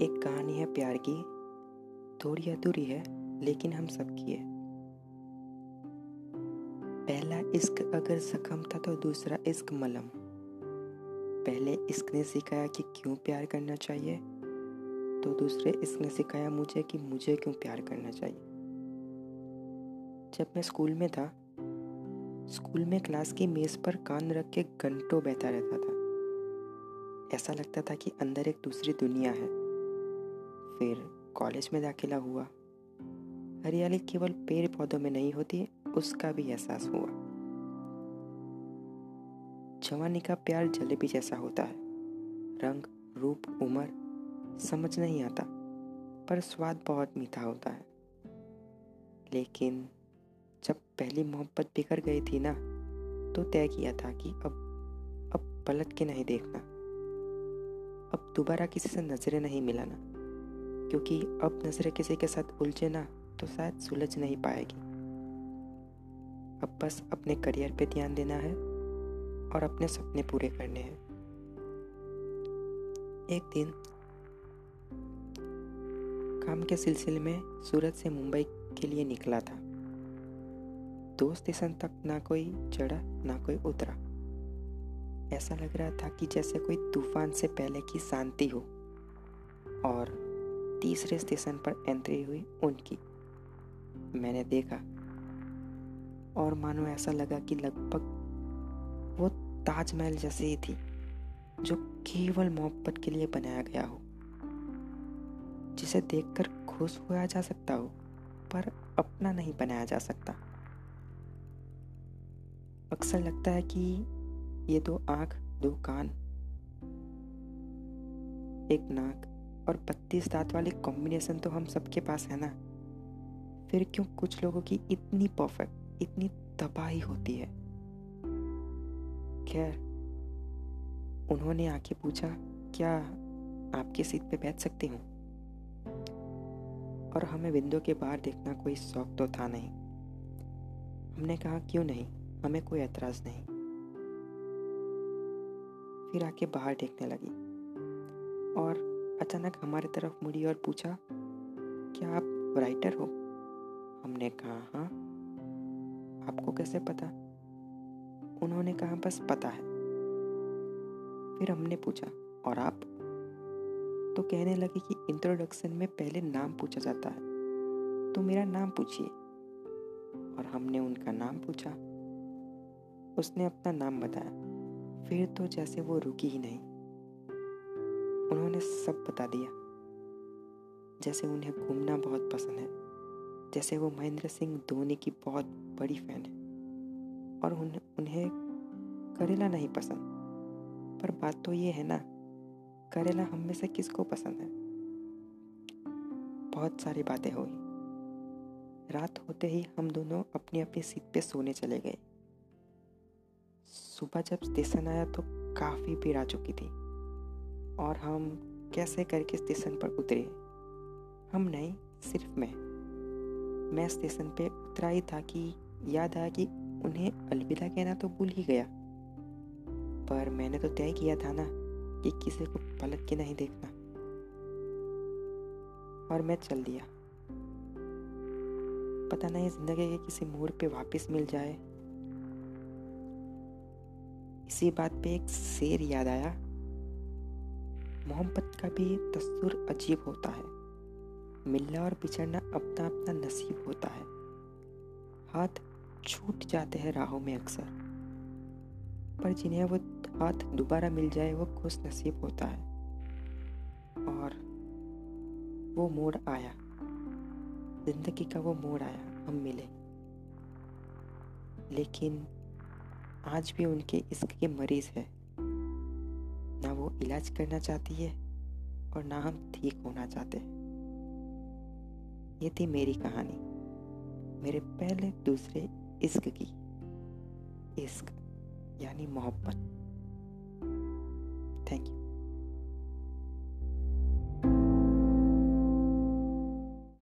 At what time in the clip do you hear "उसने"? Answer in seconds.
173.18-173.46